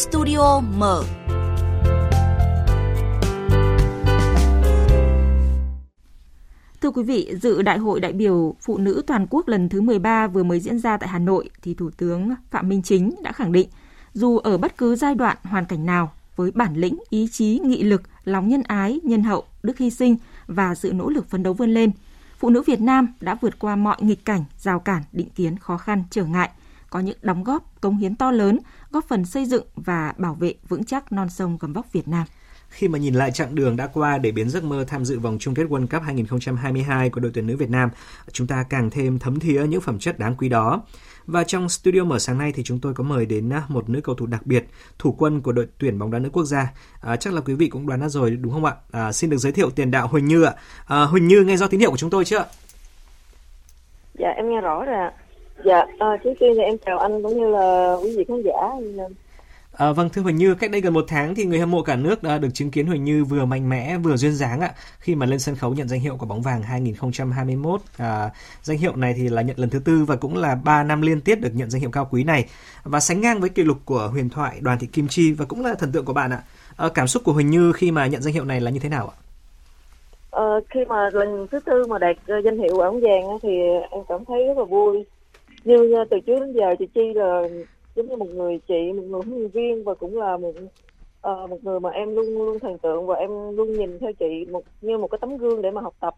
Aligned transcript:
Studio 0.00 0.60
mở. 0.60 1.04
Thưa 6.80 6.90
quý 6.90 7.02
vị, 7.02 7.34
dự 7.42 7.62
Đại 7.62 7.78
hội 7.78 8.00
đại 8.00 8.12
biểu 8.12 8.54
Phụ 8.60 8.78
nữ 8.78 9.02
toàn 9.06 9.26
quốc 9.30 9.48
lần 9.48 9.68
thứ 9.68 9.80
13 9.80 10.26
vừa 10.26 10.42
mới 10.42 10.60
diễn 10.60 10.78
ra 10.78 10.96
tại 10.96 11.08
Hà 11.08 11.18
Nội 11.18 11.50
thì 11.62 11.74
Thủ 11.74 11.90
tướng 11.96 12.30
Phạm 12.50 12.68
Minh 12.68 12.82
Chính 12.82 13.14
đã 13.22 13.32
khẳng 13.32 13.52
định 13.52 13.68
dù 14.12 14.38
ở 14.38 14.58
bất 14.58 14.76
cứ 14.76 14.96
giai 14.96 15.14
đoạn 15.14 15.36
hoàn 15.42 15.64
cảnh 15.64 15.86
nào 15.86 16.12
với 16.36 16.50
bản 16.50 16.74
lĩnh, 16.74 16.98
ý 17.10 17.28
chí, 17.32 17.60
nghị 17.64 17.82
lực, 17.82 18.02
lòng 18.24 18.48
nhân 18.48 18.62
ái, 18.62 19.00
nhân 19.02 19.22
hậu, 19.22 19.44
đức 19.62 19.78
hy 19.78 19.90
sinh 19.90 20.16
và 20.46 20.74
sự 20.74 20.92
nỗ 20.92 21.08
lực 21.08 21.30
phấn 21.30 21.42
đấu 21.42 21.52
vươn 21.52 21.70
lên, 21.70 21.90
phụ 22.38 22.50
nữ 22.50 22.62
Việt 22.66 22.80
Nam 22.80 23.08
đã 23.20 23.36
vượt 23.40 23.58
qua 23.58 23.76
mọi 23.76 23.96
nghịch 24.00 24.24
cảnh, 24.24 24.44
rào 24.58 24.80
cản, 24.80 25.02
định 25.12 25.28
kiến, 25.30 25.58
khó 25.58 25.76
khăn, 25.76 26.04
trở 26.10 26.24
ngại, 26.24 26.50
có 26.90 27.00
những 27.00 27.18
đóng 27.22 27.44
góp, 27.44 27.80
công 27.80 27.96
hiến 27.96 28.16
to 28.16 28.30
lớn, 28.30 28.58
góp 28.90 29.04
phần 29.08 29.24
xây 29.24 29.46
dựng 29.46 29.66
và 29.74 30.14
bảo 30.18 30.34
vệ 30.34 30.54
vững 30.68 30.84
chắc 30.84 31.12
non 31.12 31.28
sông 31.30 31.58
gầm 31.60 31.72
vóc 31.72 31.92
Việt 31.92 32.08
Nam. 32.08 32.26
Khi 32.70 32.88
mà 32.88 32.98
nhìn 32.98 33.14
lại 33.14 33.30
chặng 33.30 33.54
đường 33.54 33.76
đã 33.76 33.86
qua 33.86 34.18
để 34.18 34.32
biến 34.32 34.50
giấc 34.50 34.64
mơ 34.64 34.84
tham 34.88 35.04
dự 35.04 35.18
vòng 35.18 35.36
chung 35.40 35.54
kết 35.54 35.62
World 35.62 35.86
Cup 35.86 36.02
2022 36.02 37.10
của 37.10 37.20
đội 37.20 37.30
tuyển 37.34 37.46
nữ 37.46 37.56
Việt 37.56 37.70
Nam, 37.70 37.90
chúng 38.32 38.46
ta 38.46 38.64
càng 38.70 38.90
thêm 38.90 39.18
thấm 39.18 39.40
thía 39.40 39.66
những 39.66 39.80
phẩm 39.80 39.98
chất 39.98 40.18
đáng 40.18 40.34
quý 40.36 40.48
đó. 40.48 40.82
Và 41.26 41.44
trong 41.44 41.68
studio 41.68 42.04
mở 42.04 42.18
sáng 42.18 42.38
nay 42.38 42.52
thì 42.52 42.62
chúng 42.62 42.80
tôi 42.80 42.94
có 42.94 43.04
mời 43.04 43.26
đến 43.26 43.52
à, 43.52 43.62
một 43.68 43.88
nữ 43.88 44.00
cầu 44.00 44.14
thủ 44.14 44.26
đặc 44.26 44.46
biệt, 44.46 44.66
thủ 44.98 45.14
quân 45.18 45.40
của 45.40 45.52
đội 45.52 45.66
tuyển 45.78 45.98
bóng 45.98 46.10
đá 46.10 46.18
nữ 46.18 46.30
quốc 46.32 46.44
gia. 46.44 46.72
À, 47.00 47.16
chắc 47.16 47.34
là 47.34 47.40
quý 47.40 47.54
vị 47.54 47.68
cũng 47.68 47.86
đoán 47.86 48.00
ra 48.00 48.08
rồi 48.08 48.30
đúng 48.30 48.52
không 48.52 48.64
ạ? 48.64 48.74
À, 48.90 49.12
xin 49.12 49.30
được 49.30 49.36
giới 49.36 49.52
thiệu 49.52 49.70
tiền 49.70 49.90
đạo 49.90 50.08
Huỳnh 50.08 50.24
Như 50.24 50.42
ạ. 50.42 50.54
À, 50.86 51.02
Huỳnh 51.02 51.28
Như 51.28 51.44
nghe 51.44 51.56
do 51.56 51.66
tín 51.66 51.80
hiệu 51.80 51.90
của 51.90 51.96
chúng 51.96 52.10
tôi 52.10 52.24
chưa 52.24 52.38
ạ? 52.38 52.44
Dạ 54.18 54.28
em 54.36 54.50
nghe 54.50 54.60
rõ 54.60 54.84
rồi 54.84 54.94
ạ. 54.94 55.12
Dạ, 55.64 55.86
à, 55.98 56.16
trước 56.24 56.30
tiên 56.40 56.52
thì 56.56 56.62
em 56.62 56.76
chào 56.86 56.98
anh 56.98 57.22
cũng 57.22 57.38
như 57.38 57.48
là 57.48 57.96
quý 58.02 58.16
vị 58.16 58.24
khán 58.28 58.42
giả. 58.42 58.52
À, 59.72 59.92
vâng 59.92 60.08
thưa 60.08 60.22
Huỳnh 60.22 60.36
Như, 60.36 60.54
cách 60.54 60.70
đây 60.70 60.80
gần 60.80 60.92
một 60.92 61.04
tháng 61.08 61.34
thì 61.34 61.44
người 61.44 61.58
hâm 61.58 61.70
mộ 61.70 61.82
cả 61.82 61.96
nước 61.96 62.22
đã 62.22 62.38
được 62.38 62.48
chứng 62.54 62.70
kiến 62.70 62.86
Huỳnh 62.86 63.04
Như 63.04 63.24
vừa 63.24 63.44
mạnh 63.44 63.68
mẽ 63.68 63.98
vừa 63.98 64.16
duyên 64.16 64.32
dáng 64.32 64.60
ạ 64.60 64.72
khi 64.98 65.14
mà 65.14 65.26
lên 65.26 65.38
sân 65.38 65.56
khấu 65.56 65.74
nhận 65.74 65.88
danh 65.88 66.00
hiệu 66.00 66.16
của 66.16 66.26
bóng 66.26 66.42
vàng 66.42 66.62
2021. 66.62 67.80
À, 67.96 68.30
danh 68.62 68.78
hiệu 68.78 68.96
này 68.96 69.14
thì 69.16 69.28
là 69.28 69.42
nhận 69.42 69.58
lần 69.58 69.70
thứ 69.70 69.78
tư 69.84 70.04
và 70.04 70.16
cũng 70.16 70.36
là 70.36 70.54
3 70.64 70.82
năm 70.82 71.02
liên 71.02 71.20
tiếp 71.20 71.38
được 71.40 71.50
nhận 71.54 71.70
danh 71.70 71.80
hiệu 71.80 71.90
cao 71.90 72.08
quý 72.10 72.24
này 72.24 72.44
và 72.84 73.00
sánh 73.00 73.20
ngang 73.20 73.40
với 73.40 73.50
kỷ 73.50 73.62
lục 73.62 73.76
của 73.84 74.08
huyền 74.12 74.30
thoại 74.30 74.56
Đoàn 74.60 74.78
Thị 74.78 74.86
Kim 74.86 75.08
Chi 75.08 75.32
và 75.32 75.44
cũng 75.44 75.64
là 75.64 75.74
thần 75.74 75.92
tượng 75.92 76.04
của 76.04 76.12
bạn 76.12 76.30
ạ. 76.30 76.42
À, 76.76 76.88
cảm 76.94 77.06
xúc 77.06 77.22
của 77.24 77.32
Huỳnh 77.32 77.50
Như 77.50 77.72
khi 77.72 77.90
mà 77.90 78.06
nhận 78.06 78.22
danh 78.22 78.34
hiệu 78.34 78.44
này 78.44 78.60
là 78.60 78.70
như 78.70 78.78
thế 78.78 78.88
nào 78.88 79.08
ạ? 79.08 79.16
À, 80.30 80.44
khi 80.70 80.80
mà 80.88 81.08
lần 81.12 81.46
thứ 81.50 81.60
tư 81.60 81.86
mà 81.88 81.98
đạt 81.98 82.16
danh 82.44 82.58
hiệu 82.58 82.76
bóng 82.78 83.00
vàng 83.00 83.38
thì 83.42 83.48
em 83.90 84.00
cảm 84.08 84.24
thấy 84.24 84.46
rất 84.46 84.58
là 84.58 84.64
vui. 84.64 85.04
Như 85.64 85.94
từ 86.10 86.20
trước 86.26 86.40
đến 86.40 86.52
giờ 86.52 86.74
chị 86.78 86.86
Chi 86.94 87.14
là 87.14 87.42
giống 87.94 88.08
như 88.08 88.16
một 88.16 88.28
người 88.28 88.58
chị 88.68 88.92
một 88.92 89.02
người 89.02 89.20
huấn 89.26 89.38
luyện 89.38 89.50
viên 89.50 89.84
và 89.84 89.94
cũng 89.94 90.18
là 90.18 90.36
một 90.36 90.52
uh, 91.28 91.50
một 91.50 91.64
người 91.64 91.80
mà 91.80 91.90
em 91.90 92.14
luôn 92.14 92.26
luôn 92.26 92.58
thần 92.58 92.78
tượng 92.78 93.06
và 93.06 93.14
em 93.14 93.30
luôn 93.56 93.72
nhìn 93.72 93.98
theo 93.98 94.12
chị 94.12 94.46
một 94.52 94.62
như 94.80 94.98
một 94.98 95.08
cái 95.10 95.18
tấm 95.20 95.36
gương 95.36 95.62
để 95.62 95.70
mà 95.70 95.80
học 95.80 95.94
tập 96.00 96.14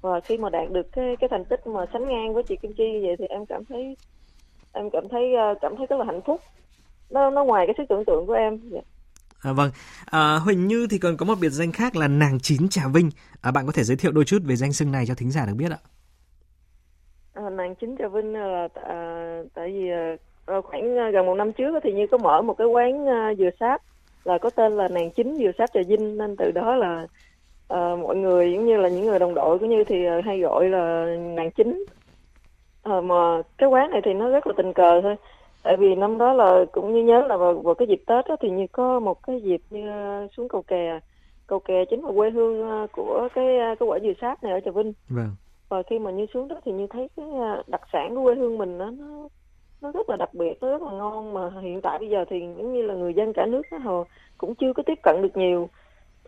và 0.00 0.20
khi 0.20 0.38
mà 0.38 0.50
đạt 0.50 0.70
được 0.70 0.86
cái 0.92 1.16
cái 1.20 1.28
thành 1.28 1.44
tích 1.44 1.66
mà 1.66 1.80
sánh 1.92 2.08
ngang 2.08 2.34
với 2.34 2.42
chị 2.48 2.56
Kim 2.62 2.72
Chi 2.72 2.84
như 2.92 3.00
vậy 3.02 3.16
thì 3.18 3.24
em 3.26 3.46
cảm 3.46 3.64
thấy 3.64 3.96
em 4.72 4.90
cảm 4.90 5.08
thấy 5.10 5.34
ờ, 5.34 5.54
cảm 5.60 5.76
thấy 5.76 5.86
rất 5.90 5.96
là 5.96 6.04
hạnh 6.04 6.20
phúc 6.26 6.40
nó 7.10 7.30
nó 7.30 7.44
ngoài 7.44 7.66
cái 7.66 7.74
sức 7.78 7.84
tưởng 7.88 8.04
tượng 8.04 8.26
của 8.26 8.32
em 8.32 8.60
yeah. 8.72 8.84
À, 9.42 9.52
vâng, 9.52 9.70
à, 10.04 10.36
Huỳnh 10.36 10.66
Như 10.66 10.86
thì 10.90 10.98
còn 10.98 11.16
có 11.16 11.26
một 11.26 11.34
biệt 11.40 11.48
danh 11.48 11.72
khác 11.72 11.96
là 11.96 12.08
nàng 12.08 12.40
chín 12.40 12.68
Trà 12.68 12.82
Vinh. 12.94 13.10
À, 13.40 13.50
bạn 13.50 13.66
có 13.66 13.72
thể 13.72 13.84
giới 13.84 13.96
thiệu 13.96 14.12
đôi 14.12 14.24
chút 14.24 14.38
về 14.44 14.56
danh 14.56 14.72
xưng 14.72 14.92
này 14.92 15.06
cho 15.06 15.14
thính 15.14 15.30
giả 15.30 15.46
được 15.46 15.54
biết 15.56 15.70
ạ? 15.70 15.78
Ờ, 17.36 17.42
hình 17.42 17.56
nàng 17.56 17.74
chính 17.74 17.96
Trà 17.98 18.08
Vinh 18.08 18.34
ờ, 18.34 18.48
là 18.48 18.68
à, 18.74 18.80
ờ, 18.82 19.46
tại 19.54 19.72
vì 19.72 19.90
à, 20.46 20.60
khoảng 20.60 21.12
gần 21.12 21.26
một 21.26 21.34
năm 21.34 21.52
trước 21.52 21.74
thì 21.82 21.92
như 21.92 22.06
có 22.10 22.18
mở 22.18 22.42
một 22.42 22.54
cái 22.54 22.66
quán 22.66 23.08
à, 23.08 23.34
dừa 23.38 23.50
sáp 23.60 23.80
là 24.24 24.38
có 24.38 24.50
tên 24.50 24.76
là 24.76 24.88
nàng 24.88 25.10
chính 25.16 25.36
dừa 25.38 25.50
sáp 25.58 25.70
trà 25.74 25.80
vinh 25.88 26.18
nên 26.18 26.36
từ 26.36 26.50
đó 26.50 26.76
là 26.76 27.06
à, 27.68 27.96
mọi 28.02 28.16
người 28.16 28.54
cũng 28.56 28.66
như 28.66 28.76
là 28.76 28.88
những 28.88 29.06
người 29.06 29.18
đồng 29.18 29.34
đội 29.34 29.58
cũng 29.58 29.68
như 29.68 29.84
thì 29.84 29.96
hay 30.24 30.40
gọi 30.40 30.68
là 30.68 31.06
nàng 31.18 31.50
chính 31.50 31.84
à, 32.82 33.00
mà 33.00 33.42
cái 33.58 33.68
quán 33.68 33.90
này 33.90 34.00
thì 34.04 34.14
nó 34.14 34.28
rất 34.30 34.46
là 34.46 34.52
tình 34.56 34.72
cờ 34.72 35.00
thôi 35.02 35.16
tại 35.62 35.76
vì 35.76 35.94
năm 35.94 36.18
đó 36.18 36.32
là 36.32 36.64
cũng 36.72 36.94
như 36.94 37.02
nhớ 37.02 37.26
là 37.28 37.36
vào, 37.36 37.54
vào 37.54 37.74
cái 37.74 37.88
dịp 37.88 38.02
tết 38.06 38.28
đó 38.28 38.36
thì 38.40 38.50
như 38.50 38.66
có 38.72 39.00
một 39.00 39.22
cái 39.22 39.40
dịp 39.40 39.60
như 39.70 39.90
xuống 40.36 40.48
cầu 40.48 40.62
kè 40.62 41.00
cầu 41.46 41.58
kè 41.60 41.84
chính 41.90 42.04
là 42.04 42.12
quê 42.16 42.30
hương 42.30 42.86
của 42.92 43.28
cái 43.34 43.58
cái 43.78 43.88
quả 43.88 43.98
dừa 44.02 44.12
sáp 44.20 44.42
này 44.42 44.52
ở 44.52 44.60
trà 44.60 44.70
vinh 44.70 44.92
vâng 45.08 45.30
và 45.68 45.82
khi 45.82 45.98
mà 45.98 46.10
như 46.10 46.26
xuống 46.34 46.48
đó 46.48 46.56
thì 46.64 46.72
như 46.72 46.86
thấy 46.86 47.08
cái 47.16 47.26
đặc 47.66 47.80
sản 47.92 48.14
của 48.14 48.24
quê 48.24 48.34
hương 48.34 48.58
mình 48.58 48.78
đó, 48.78 48.90
nó 48.98 49.28
nó 49.82 49.92
rất 49.92 50.10
là 50.10 50.16
đặc 50.16 50.34
biệt 50.34 50.62
nó 50.62 50.70
rất 50.70 50.82
là 50.82 50.92
ngon. 50.92 51.34
Mà 51.34 51.50
hiện 51.62 51.80
tại 51.80 51.98
bây 51.98 52.08
giờ 52.08 52.24
thì 52.30 52.40
giống 52.40 52.74
như 52.74 52.82
là 52.82 52.94
người 52.94 53.14
dân 53.14 53.32
cả 53.32 53.46
nước 53.46 53.62
đó, 53.70 53.78
họ 53.78 54.04
cũng 54.38 54.54
chưa 54.54 54.72
có 54.72 54.82
tiếp 54.86 54.98
cận 55.02 55.22
được 55.22 55.36
nhiều. 55.36 55.68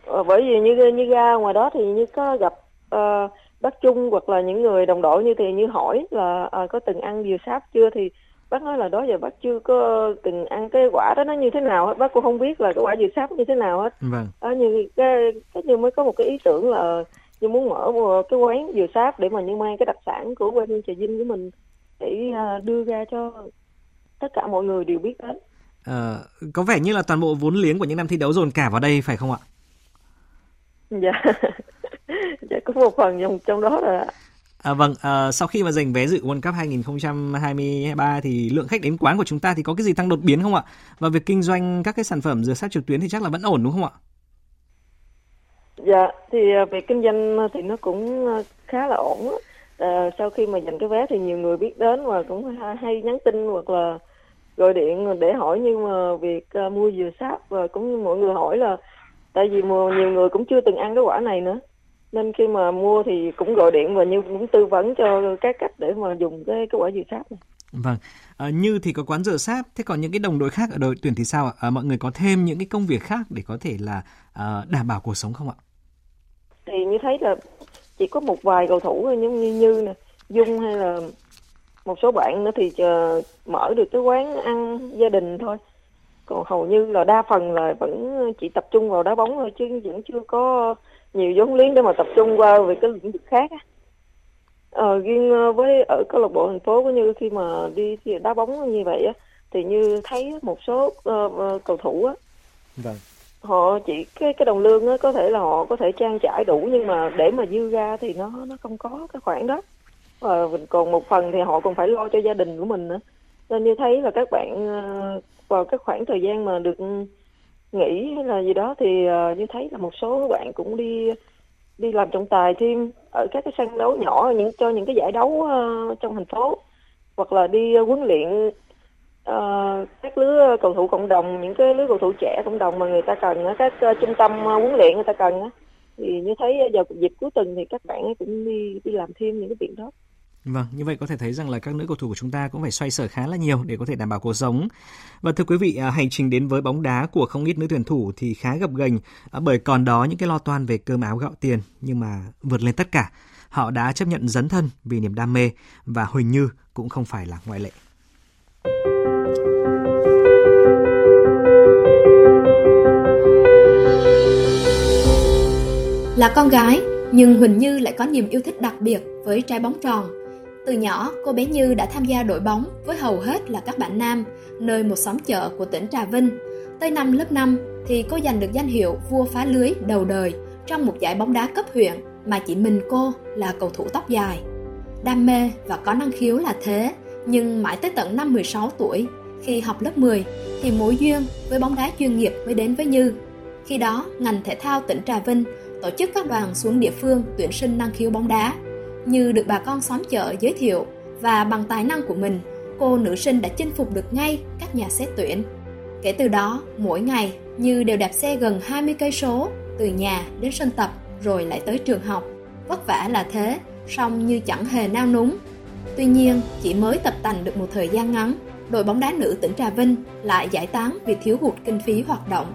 Ờ, 0.05 0.23
bởi 0.23 0.41
vì 0.41 0.59
như 0.59 0.91
như 0.91 1.05
ra 1.05 1.33
ngoài 1.35 1.53
đó 1.53 1.69
thì 1.73 1.85
như 1.85 2.05
có 2.05 2.37
gặp 2.37 2.53
uh, 2.95 3.31
bác 3.61 3.81
Trung 3.81 4.09
hoặc 4.11 4.29
là 4.29 4.41
những 4.41 4.61
người 4.61 4.85
đồng 4.85 5.01
đội 5.01 5.23
như 5.23 5.33
thì 5.37 5.53
như 5.53 5.67
hỏi 5.67 6.07
là 6.11 6.49
uh, 6.63 6.69
có 6.69 6.79
từng 6.79 7.01
ăn 7.01 7.23
dừa 7.23 7.37
sáp 7.45 7.63
chưa? 7.73 7.89
Thì 7.89 8.09
bác 8.49 8.61
nói 8.61 8.77
là 8.77 8.89
đó 8.89 9.03
giờ 9.03 9.17
bác 9.17 9.41
chưa 9.41 9.59
có 9.59 10.13
từng 10.23 10.45
ăn 10.45 10.69
cái 10.69 10.89
quả 10.91 11.13
đó 11.17 11.23
nó 11.23 11.33
như 11.33 11.49
thế 11.49 11.61
nào 11.61 11.87
hết. 11.87 11.97
Bác 11.97 12.13
cũng 12.13 12.23
không 12.23 12.39
biết 12.39 12.61
là 12.61 12.73
cái 12.73 12.83
quả 12.83 12.95
dừa 12.99 13.07
sáp 13.15 13.31
như 13.31 13.45
thế 13.45 13.55
nào 13.55 13.81
hết. 13.81 13.93
Vâng. 14.01 14.27
à, 14.39 14.53
như 14.53 14.87
cái, 14.95 15.31
cái 15.53 15.63
như 15.63 15.77
mới 15.77 15.91
có 15.91 16.03
một 16.03 16.15
cái 16.17 16.27
ý 16.27 16.37
tưởng 16.43 16.69
là 16.69 17.03
như 17.41 17.47
muốn 17.47 17.69
mở 17.69 17.91
một 17.91 18.23
cái 18.29 18.39
quán 18.39 18.71
dừa 18.75 18.85
sáp 18.93 19.19
để 19.19 19.29
mà 19.29 19.41
như 19.41 19.55
mang 19.55 19.77
cái 19.79 19.85
đặc 19.85 19.97
sản 20.05 20.35
của 20.35 20.51
quê 20.51 20.65
hương 20.69 20.81
trà 20.87 20.93
vinh 20.97 21.17
của 21.17 21.23
mình 21.23 21.51
để 21.99 22.31
à, 22.35 22.59
đưa 22.63 22.83
ra 22.83 23.05
cho 23.11 23.33
tất 24.19 24.27
cả 24.33 24.47
mọi 24.47 24.63
người 24.63 24.85
đều 24.85 24.99
biết 24.99 25.13
đến. 25.19 25.37
À, 25.83 26.17
có 26.53 26.63
vẻ 26.63 26.79
như 26.79 26.93
là 26.93 27.01
toàn 27.01 27.19
bộ 27.19 27.35
vốn 27.35 27.55
liếng 27.55 27.79
của 27.79 27.85
những 27.85 27.97
năm 27.97 28.07
thi 28.07 28.17
đấu 28.17 28.33
dồn 28.33 28.51
cả 28.51 28.69
vào 28.69 28.79
đây 28.79 29.01
phải 29.01 29.17
không 29.17 29.31
ạ? 29.31 29.37
Dạ, 30.89 31.11
dạ 32.49 32.57
có 32.65 32.73
một 32.73 32.93
phần 32.97 33.21
trong 33.21 33.39
trong 33.47 33.61
đó 33.61 33.79
rồi 33.81 33.97
ạ. 33.97 34.05
À, 34.61 34.73
vâng, 34.73 34.93
à, 35.01 35.31
sau 35.31 35.47
khi 35.47 35.63
mà 35.63 35.71
giành 35.71 35.93
vé 35.93 36.07
dự 36.07 36.21
World 36.21 36.41
Cup 36.41 36.53
2023 36.55 38.19
thì 38.21 38.49
lượng 38.49 38.67
khách 38.67 38.81
đến 38.81 38.97
quán 38.97 39.17
của 39.17 39.23
chúng 39.23 39.39
ta 39.39 39.53
thì 39.53 39.63
có 39.63 39.73
cái 39.73 39.83
gì 39.83 39.93
tăng 39.93 40.09
đột 40.09 40.19
biến 40.23 40.43
không 40.43 40.55
ạ? 40.55 40.63
Và 40.99 41.09
việc 41.09 41.25
kinh 41.25 41.41
doanh 41.41 41.83
các 41.83 41.95
cái 41.95 42.03
sản 42.05 42.21
phẩm 42.21 42.43
dừa 42.43 42.53
sát 42.53 42.71
trực 42.71 42.85
tuyến 42.85 42.99
thì 42.99 43.09
chắc 43.09 43.23
là 43.23 43.29
vẫn 43.29 43.41
ổn 43.41 43.63
đúng 43.63 43.73
không 43.73 43.83
ạ? 43.83 43.91
Dạ, 45.85 46.07
thì 46.31 46.51
à, 46.53 46.65
việc 46.65 46.87
kinh 46.87 47.03
doanh 47.03 47.49
thì 47.53 47.61
nó 47.61 47.75
cũng 47.81 48.27
à, 48.27 48.43
khá 48.67 48.87
là 48.87 48.95
ổn 48.95 49.37
à, 49.77 50.09
sau 50.17 50.29
khi 50.29 50.45
mà 50.45 50.59
giành 50.65 50.79
cái 50.79 50.89
vé 50.89 51.05
thì 51.09 51.19
nhiều 51.19 51.37
người 51.37 51.57
biết 51.57 51.77
đến 51.77 52.05
và 52.05 52.23
cũng 52.23 52.55
hay 52.81 53.01
nhắn 53.01 53.17
tin 53.25 53.47
hoặc 53.47 53.69
là 53.69 53.99
gọi 54.57 54.73
điện 54.73 55.19
để 55.19 55.33
hỏi 55.33 55.59
nhưng 55.59 55.83
mà 55.83 56.15
việc 56.15 56.49
à, 56.49 56.69
mua 56.69 56.91
dừa 56.91 57.09
sáp 57.19 57.49
và 57.49 57.67
cũng 57.67 57.91
như 57.91 57.97
mọi 58.03 58.17
người 58.17 58.33
hỏi 58.33 58.57
là 58.57 58.77
tại 59.33 59.49
vì 59.51 59.61
mà 59.61 59.75
nhiều 59.97 60.11
người 60.11 60.29
cũng 60.29 60.45
chưa 60.49 60.61
từng 60.61 60.75
ăn 60.75 60.95
cái 60.95 61.03
quả 61.03 61.19
này 61.19 61.41
nữa 61.41 61.59
nên 62.11 62.33
khi 62.37 62.47
mà 62.47 62.71
mua 62.71 63.03
thì 63.03 63.31
cũng 63.37 63.55
gọi 63.55 63.71
điện 63.71 63.95
và 63.95 64.03
như 64.03 64.21
cũng 64.21 64.47
tư 64.47 64.65
vấn 64.65 64.95
cho 64.97 65.35
các 65.41 65.55
cách 65.59 65.71
để 65.77 65.93
mà 65.93 66.15
dùng 66.19 66.43
cái 66.47 66.67
cái 66.71 66.79
quả 66.79 66.91
dừa 66.91 67.01
sáp 67.11 67.31
này. 67.31 67.39
Vâng, 67.71 67.97
à, 68.37 68.49
như 68.49 68.79
thì 68.83 68.93
có 68.93 69.03
quán 69.03 69.23
dừa 69.23 69.37
sáp, 69.37 69.65
thế 69.75 69.83
còn 69.83 70.01
những 70.01 70.11
cái 70.11 70.19
đồng 70.19 70.39
đội 70.39 70.49
khác 70.49 70.69
ở 70.71 70.77
đội 70.77 70.95
tuyển 71.01 71.15
thì 71.15 71.23
sao 71.23 71.45
ạ? 71.45 71.53
À, 71.59 71.69
mọi 71.69 71.83
người 71.83 71.97
có 71.97 72.11
thêm 72.13 72.45
những 72.45 72.57
cái 72.57 72.67
công 72.69 72.85
việc 72.85 73.01
khác 73.01 73.19
để 73.29 73.41
có 73.47 73.57
thể 73.61 73.77
là 73.79 74.01
à, 74.33 74.63
đảm 74.69 74.87
bảo 74.87 74.99
cuộc 74.99 75.17
sống 75.17 75.33
không 75.33 75.49
ạ? 75.49 75.55
Thì 76.71 76.85
như 76.85 76.97
thấy 77.01 77.17
là 77.21 77.35
chỉ 77.97 78.07
có 78.07 78.19
một 78.19 78.43
vài 78.43 78.67
cầu 78.67 78.79
thủ 78.79 79.01
giống 79.03 79.41
như 79.41 79.53
như 79.53 79.81
nè 79.85 79.93
dung 80.29 80.59
hay 80.59 80.75
là 80.75 80.99
một 81.85 81.99
số 82.01 82.11
bạn 82.11 82.43
nữa 82.43 82.51
thì 82.55 82.71
chờ 82.77 83.21
mở 83.45 83.73
được 83.77 83.85
cái 83.91 84.01
quán 84.01 84.35
ăn 84.35 84.79
gia 84.97 85.09
đình 85.09 85.37
thôi. 85.37 85.57
Còn 86.25 86.43
hầu 86.45 86.65
như 86.65 86.85
là 86.85 87.03
đa 87.03 87.21
phần 87.29 87.51
là 87.51 87.73
vẫn 87.79 88.33
chỉ 88.39 88.49
tập 88.49 88.67
trung 88.71 88.89
vào 88.89 89.03
đá 89.03 89.15
bóng 89.15 89.35
thôi 89.35 89.51
chứ 89.59 89.81
vẫn 89.83 90.01
chưa 90.01 90.19
có 90.27 90.75
nhiều 91.13 91.33
vốn 91.35 91.55
liếng 91.55 91.73
để 91.73 91.81
mà 91.81 91.93
tập 91.93 92.07
trung 92.15 92.39
qua 92.39 92.61
về 92.61 92.75
cái 92.81 92.91
lĩnh 92.91 93.11
vực 93.11 93.21
khác 93.25 93.51
á. 93.51 93.57
Ờ, 94.71 94.99
riêng 94.99 95.31
ờ, 95.31 95.51
với 95.51 95.83
ở 95.83 96.03
câu 96.09 96.21
lạc 96.21 96.27
bộ 96.33 96.47
thành 96.47 96.59
phố 96.59 96.83
cũng 96.83 96.95
như 96.95 97.13
khi 97.17 97.29
mà 97.29 97.69
đi 97.75 97.97
thì 98.05 98.19
đá 98.19 98.33
bóng 98.33 98.71
như 98.71 98.83
vậy 98.85 99.05
á 99.05 99.13
thì 99.51 99.63
như 99.63 100.01
thấy 100.03 100.39
một 100.41 100.57
số 100.67 100.85
uh, 100.87 101.63
cầu 101.63 101.77
thủ 101.77 102.05
á 102.05 102.13
vâng 102.77 102.95
họ 103.43 103.79
chỉ, 103.85 104.05
cái 104.19 104.33
cái 104.37 104.45
đồng 104.45 104.59
lương 104.59 104.87
á, 104.87 104.97
có 105.01 105.11
thể 105.13 105.29
là 105.29 105.39
họ 105.39 105.65
có 105.65 105.75
thể 105.75 105.91
trang 105.97 106.19
trải 106.21 106.43
đủ, 106.47 106.69
nhưng 106.71 106.87
mà 106.87 107.09
để 107.17 107.31
mà 107.31 107.45
dư 107.45 107.69
ra 107.69 107.97
thì 108.01 108.13
nó 108.13 108.31
nó 108.47 108.57
không 108.61 108.77
có 108.77 109.07
cái 109.13 109.19
khoản 109.19 109.47
đó. 109.47 109.61
Và 110.21 110.47
còn 110.69 110.91
một 110.91 111.03
phần 111.09 111.31
thì 111.31 111.39
họ 111.41 111.59
còn 111.59 111.75
phải 111.75 111.87
lo 111.87 112.09
cho 112.09 112.19
gia 112.19 112.33
đình 112.33 112.59
của 112.59 112.65
mình 112.65 112.87
nữa. 112.87 112.99
Nên 113.49 113.63
như 113.63 113.75
thấy 113.77 114.01
là 114.01 114.11
các 114.11 114.27
bạn 114.31 114.67
ờ, 114.67 115.21
vào 115.49 115.65
các 115.65 115.81
khoảng 115.81 116.05
thời 116.05 116.21
gian 116.21 116.45
mà 116.45 116.59
được 116.59 116.75
nghỉ 117.71 118.13
hay 118.15 118.23
là 118.25 118.41
gì 118.43 118.53
đó 118.53 118.75
thì 118.79 119.05
ờ, 119.05 119.35
như 119.37 119.45
thấy 119.49 119.69
là 119.71 119.77
một 119.77 119.95
số 120.01 120.27
bạn 120.27 120.51
cũng 120.55 120.77
đi 120.77 121.09
đi 121.77 121.91
làm 121.91 122.09
trọng 122.11 122.27
tài 122.27 122.53
thêm 122.59 122.91
ở 123.11 123.27
các 123.31 123.43
cái 123.45 123.53
sân 123.57 123.77
đấu 123.77 123.97
nhỏ, 123.97 124.33
những, 124.37 124.51
cho 124.57 124.69
những 124.69 124.85
cái 124.85 124.95
giải 124.95 125.11
đấu 125.11 125.43
ờ, 125.43 125.95
trong 126.01 126.15
thành 126.15 126.25
phố, 126.25 126.57
hoặc 127.17 127.33
là 127.33 127.47
đi 127.47 127.77
huấn 127.77 128.03
luyện 128.03 128.51
uh, 129.29 129.87
các 130.01 130.17
lứa 130.17 130.57
cầu 130.61 130.73
thủ 130.73 130.87
cộng 130.87 131.07
đồng 131.07 131.41
những 131.41 131.55
cái 131.55 131.75
lứa 131.75 131.85
cầu 131.87 131.97
thủ 131.97 132.11
trẻ 132.21 132.41
cộng 132.45 132.57
đồng 132.57 132.79
mà 132.79 132.87
người 132.87 133.01
ta 133.07 133.15
cần 133.21 133.37
các 133.57 133.73
uh, 133.91 133.97
trung 134.01 134.13
tâm 134.17 134.31
uh, 134.31 134.45
huấn 134.45 134.75
luyện 134.75 134.95
người 134.95 135.03
ta 135.07 135.13
cần 135.13 135.49
thì 135.97 136.21
như 136.21 136.33
thấy 136.39 136.53
vào 136.73 136.83
dịp 136.89 137.11
cuối 137.19 137.29
tuần 137.35 137.55
thì 137.55 137.65
các 137.69 137.81
bạn 137.85 138.13
cũng 138.19 138.45
đi 138.45 138.79
đi 138.83 138.91
làm 138.91 139.09
thêm 139.19 139.39
những 139.39 139.49
cái 139.49 139.55
việc 139.59 139.75
đó 139.77 139.91
Vâng, 140.45 140.65
như 140.71 140.85
vậy 140.85 140.97
có 140.99 141.07
thể 141.07 141.17
thấy 141.17 141.33
rằng 141.33 141.49
là 141.49 141.59
các 141.59 141.75
nữ 141.75 141.85
cầu 141.87 141.95
thủ 141.95 142.07
của 142.07 142.15
chúng 142.15 142.31
ta 142.31 142.47
cũng 142.47 142.61
phải 142.61 142.71
xoay 142.71 142.91
sở 142.91 143.07
khá 143.07 143.27
là 143.27 143.37
nhiều 143.37 143.63
để 143.63 143.77
có 143.77 143.85
thể 143.85 143.95
đảm 143.95 144.09
bảo 144.09 144.19
cuộc 144.19 144.33
sống. 144.33 144.67
Và 145.21 145.31
thưa 145.31 145.43
quý 145.43 145.57
vị, 145.57 145.77
hành 145.77 146.09
trình 146.09 146.29
đến 146.29 146.47
với 146.47 146.61
bóng 146.61 146.81
đá 146.81 147.07
của 147.11 147.25
không 147.25 147.45
ít 147.45 147.57
nữ 147.57 147.67
tuyển 147.69 147.83
thủ 147.83 148.11
thì 148.17 148.33
khá 148.33 148.55
gập 148.55 148.75
ghềnh 148.75 148.99
bởi 149.41 149.59
còn 149.59 149.85
đó 149.85 150.03
những 150.03 150.17
cái 150.17 150.29
lo 150.29 150.37
toan 150.37 150.65
về 150.65 150.77
cơm 150.77 151.01
áo 151.01 151.17
gạo 151.17 151.31
tiền 151.39 151.59
nhưng 151.81 151.99
mà 151.99 152.21
vượt 152.41 152.61
lên 152.61 152.75
tất 152.75 152.91
cả, 152.91 153.11
họ 153.49 153.71
đã 153.71 153.91
chấp 153.91 154.07
nhận 154.07 154.27
dấn 154.27 154.49
thân 154.49 154.69
vì 154.83 154.99
niềm 154.99 155.15
đam 155.15 155.33
mê 155.33 155.51
và 155.85 156.03
Huỳnh 156.03 156.31
Như 156.31 156.49
cũng 156.73 156.89
không 156.89 157.05
phải 157.05 157.25
là 157.25 157.37
ngoại 157.45 157.59
lệ. 157.59 157.71
Là 166.19 166.29
con 166.35 166.49
gái, 166.49 166.81
nhưng 167.11 167.39
Huỳnh 167.39 167.57
Như 167.57 167.79
lại 167.79 167.93
có 167.97 168.05
niềm 168.05 168.29
yêu 168.29 168.41
thích 168.45 168.61
đặc 168.61 168.73
biệt 168.79 168.99
với 169.23 169.41
trái 169.41 169.59
bóng 169.59 169.73
tròn. 169.81 170.05
Từ 170.65 170.73
nhỏ, 170.73 171.11
cô 171.25 171.33
bé 171.33 171.45
Như 171.45 171.73
đã 171.73 171.85
tham 171.85 172.05
gia 172.05 172.23
đội 172.23 172.39
bóng 172.39 172.65
với 172.85 172.97
hầu 172.97 173.19
hết 173.19 173.49
là 173.49 173.59
các 173.59 173.77
bạn 173.77 173.97
nam, 173.97 174.23
nơi 174.59 174.83
một 174.83 174.95
xóm 174.95 175.19
chợ 175.19 175.49
của 175.57 175.65
tỉnh 175.65 175.87
Trà 175.87 176.05
Vinh. 176.05 176.29
Tới 176.79 176.91
năm 176.91 177.11
lớp 177.11 177.31
5 177.31 177.57
thì 177.87 178.05
cô 178.09 178.19
giành 178.23 178.39
được 178.39 178.51
danh 178.51 178.67
hiệu 178.67 178.97
vua 179.09 179.25
phá 179.25 179.45
lưới 179.45 179.71
đầu 179.87 180.05
đời 180.05 180.33
trong 180.65 180.85
một 180.85 180.99
giải 180.99 181.15
bóng 181.15 181.33
đá 181.33 181.47
cấp 181.55 181.65
huyện 181.73 181.93
mà 182.25 182.39
chỉ 182.39 182.55
mình 182.55 182.81
cô 182.89 183.11
là 183.35 183.53
cầu 183.59 183.69
thủ 183.69 183.85
tóc 183.93 184.09
dài. 184.09 184.39
Đam 185.03 185.25
mê 185.25 185.51
và 185.67 185.77
có 185.77 185.93
năng 185.93 186.11
khiếu 186.11 186.37
là 186.37 186.55
thế, 186.63 186.91
nhưng 187.25 187.63
mãi 187.63 187.77
tới 187.81 187.91
tận 187.95 188.15
năm 188.15 188.33
16 188.33 188.71
tuổi, 188.77 189.07
khi 189.43 189.59
học 189.59 189.81
lớp 189.81 189.97
10 189.97 190.25
thì 190.61 190.71
mối 190.71 190.97
duyên 190.97 191.21
với 191.49 191.59
bóng 191.59 191.75
đá 191.75 191.91
chuyên 191.99 192.17
nghiệp 192.17 192.33
mới 192.45 192.53
đến 192.53 192.75
với 192.75 192.85
Như. 192.85 193.13
Khi 193.65 193.77
đó, 193.77 194.05
ngành 194.19 194.41
thể 194.43 194.55
thao 194.55 194.81
tỉnh 194.81 194.99
Trà 195.05 195.19
Vinh 195.19 195.43
tổ 195.81 195.89
chức 195.97 196.09
các 196.15 196.27
đoàn 196.27 196.55
xuống 196.55 196.79
địa 196.79 196.91
phương 196.91 197.23
tuyển 197.37 197.51
sinh 197.51 197.77
năng 197.77 197.91
khiếu 197.91 198.09
bóng 198.09 198.27
đá. 198.27 198.53
Như 199.05 199.31
được 199.31 199.43
bà 199.47 199.59
con 199.59 199.81
xóm 199.81 200.01
chợ 200.09 200.35
giới 200.39 200.53
thiệu 200.53 200.85
và 201.21 201.43
bằng 201.43 201.63
tài 201.69 201.83
năng 201.83 202.01
của 202.07 202.15
mình, 202.15 202.39
cô 202.79 202.97
nữ 202.97 203.15
sinh 203.15 203.41
đã 203.41 203.49
chinh 203.49 203.71
phục 203.71 203.93
được 203.93 204.13
ngay 204.13 204.39
các 204.59 204.75
nhà 204.75 204.89
xét 204.89 205.09
tuyển. 205.17 205.43
Kể 206.01 206.11
từ 206.11 206.27
đó, 206.27 206.61
mỗi 206.77 207.01
ngày 207.01 207.33
Như 207.57 207.83
đều 207.83 207.97
đạp 207.97 208.13
xe 208.13 208.35
gần 208.35 208.59
20 208.63 208.95
cây 208.99 209.11
số 209.11 209.49
từ 209.79 209.85
nhà 209.85 210.25
đến 210.41 210.51
sân 210.51 210.71
tập 210.71 210.93
rồi 211.23 211.45
lại 211.45 211.61
tới 211.65 211.77
trường 211.77 212.01
học. 212.01 212.23
Vất 212.67 212.87
vả 212.87 213.07
là 213.11 213.27
thế, 213.31 213.59
song 213.87 214.27
Như 214.27 214.39
chẳng 214.39 214.65
hề 214.65 214.87
nao 214.87 215.07
núng. 215.07 215.37
Tuy 215.97 216.05
nhiên, 216.05 216.41
chỉ 216.63 216.73
mới 216.73 216.97
tập 216.97 217.13
tành 217.23 217.43
được 217.43 217.57
một 217.57 217.67
thời 217.73 217.89
gian 217.89 218.11
ngắn, 218.11 218.33
đội 218.69 218.83
bóng 218.83 218.99
đá 218.99 219.13
nữ 219.17 219.37
tỉnh 219.41 219.53
Trà 219.53 219.69
Vinh 219.69 219.95
lại 220.23 220.47
giải 220.51 220.67
tán 220.67 220.97
vì 221.05 221.15
thiếu 221.23 221.37
hụt 221.41 221.53
kinh 221.65 221.79
phí 221.85 222.01
hoạt 222.01 222.29
động. 222.29 222.53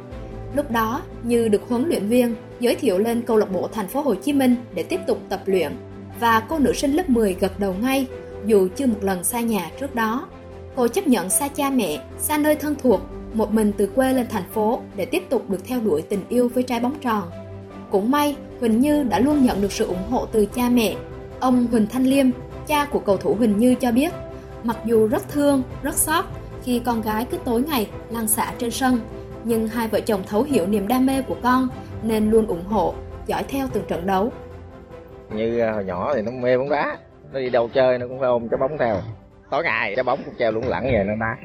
Lúc 0.55 0.71
đó, 0.71 1.03
Như 1.23 1.49
được 1.49 1.62
huấn 1.69 1.89
luyện 1.89 2.09
viên 2.09 2.35
giới 2.61 2.75
thiệu 2.75 2.99
lên 2.99 3.23
câu 3.23 3.37
lạc 3.37 3.53
bộ 3.53 3.69
thành 3.73 3.89
phố 3.89 4.01
Hồ 4.01 4.15
Chí 4.15 4.33
Minh 4.33 4.56
để 4.75 4.83
tiếp 4.83 5.01
tục 5.06 5.19
tập 5.29 5.43
luyện 5.47 5.73
và 6.21 6.41
cô 6.41 6.59
nữ 6.59 6.73
sinh 6.73 6.93
lớp 6.93 7.09
10 7.09 7.37
gật 7.41 7.61
đầu 7.61 7.75
ngay 7.81 8.06
dù 8.47 8.69
chưa 8.77 8.87
một 8.87 8.99
lần 9.03 9.25
xa 9.25 9.41
nhà 9.41 9.71
trước 9.81 9.95
đó. 9.95 10.27
Cô 10.77 10.89
chấp 10.89 11.06
nhận 11.06 11.31
xa 11.31 11.49
cha 11.49 11.71
mẹ, 11.71 12.05
xa 12.19 12.39
nơi 12.39 12.56
thân 12.56 12.75
thuộc, 12.83 13.01
một 13.35 13.53
mình 13.53 13.73
từ 13.77 13.87
quê 13.87 14.12
lên 14.12 14.27
thành 14.31 14.45
phố 14.55 14.81
để 14.97 15.05
tiếp 15.05 15.23
tục 15.31 15.51
được 15.51 15.65
theo 15.67 15.81
đuổi 15.81 16.03
tình 16.03 16.21
yêu 16.29 16.49
với 16.55 16.62
trái 16.62 16.81
bóng 16.81 16.99
tròn. 17.01 17.23
Cũng 17.91 18.11
may, 18.11 18.37
Huỳnh 18.61 18.81
Như 18.81 19.03
đã 19.03 19.19
luôn 19.19 19.45
nhận 19.45 19.62
được 19.62 19.73
sự 19.73 19.87
ủng 19.87 20.11
hộ 20.11 20.27
từ 20.33 20.47
cha 20.47 20.69
mẹ. 20.69 20.97
Ông 21.41 21.67
Huỳnh 21.71 21.87
Thanh 21.87 22.05
Liêm, 22.05 22.27
cha 22.67 22.85
của 22.85 22.99
cầu 22.99 23.17
thủ 23.17 23.35
Huỳnh 23.35 23.59
Như 23.59 23.75
cho 23.75 23.93
biết, 23.93 24.12
mặc 24.62 24.77
dù 24.85 25.06
rất 25.06 25.29
thương, 25.29 25.62
rất 25.83 25.95
xót 25.95 26.25
khi 26.65 26.79
con 26.85 27.03
gái 27.03 27.27
cứ 27.31 27.37
tối 27.45 27.62
ngày 27.62 27.89
lăn 28.11 28.29
xả 28.29 28.53
trên 28.59 28.71
sân, 28.71 29.01
nhưng 29.44 29.69
hai 29.69 29.88
vợ 29.88 30.00
chồng 30.00 30.23
thấu 30.26 30.43
hiểu 30.43 30.67
niềm 30.67 30.88
đam 30.88 31.06
mê 31.06 31.23
của 31.23 31.37
con 31.43 31.69
nên 32.02 32.31
luôn 32.31 32.46
ủng 32.46 32.64
hộ, 32.64 32.94
dõi 33.26 33.43
theo 33.49 33.69
từng 33.73 33.85
trận 33.88 34.06
đấu. 34.06 34.32
Như 35.31 35.61
à, 35.61 35.73
hồi 35.73 35.85
nhỏ 35.85 36.14
thì 36.14 36.23
nó 36.23 36.31
mê 36.31 36.58
bóng 36.58 36.70
đá, 36.70 36.99
nó 37.32 37.41
đi 37.41 37.50
đâu 37.50 37.69
chơi 37.75 37.99
nó 37.99 38.06
cũng 38.06 38.20
phải 38.20 38.29
ôm 38.29 38.49
cái 38.49 38.58
bóng 38.58 38.79
theo. 38.79 38.96
Tối 39.50 39.64
ngày 39.64 39.94
cái 39.96 40.02
bóng 40.02 40.20
cũng 40.25 40.35
treo 40.38 40.52
lủng 40.52 40.69
lẳng 40.69 40.85
về 40.85 41.05
nó 41.06 41.14
đá. 41.20 41.37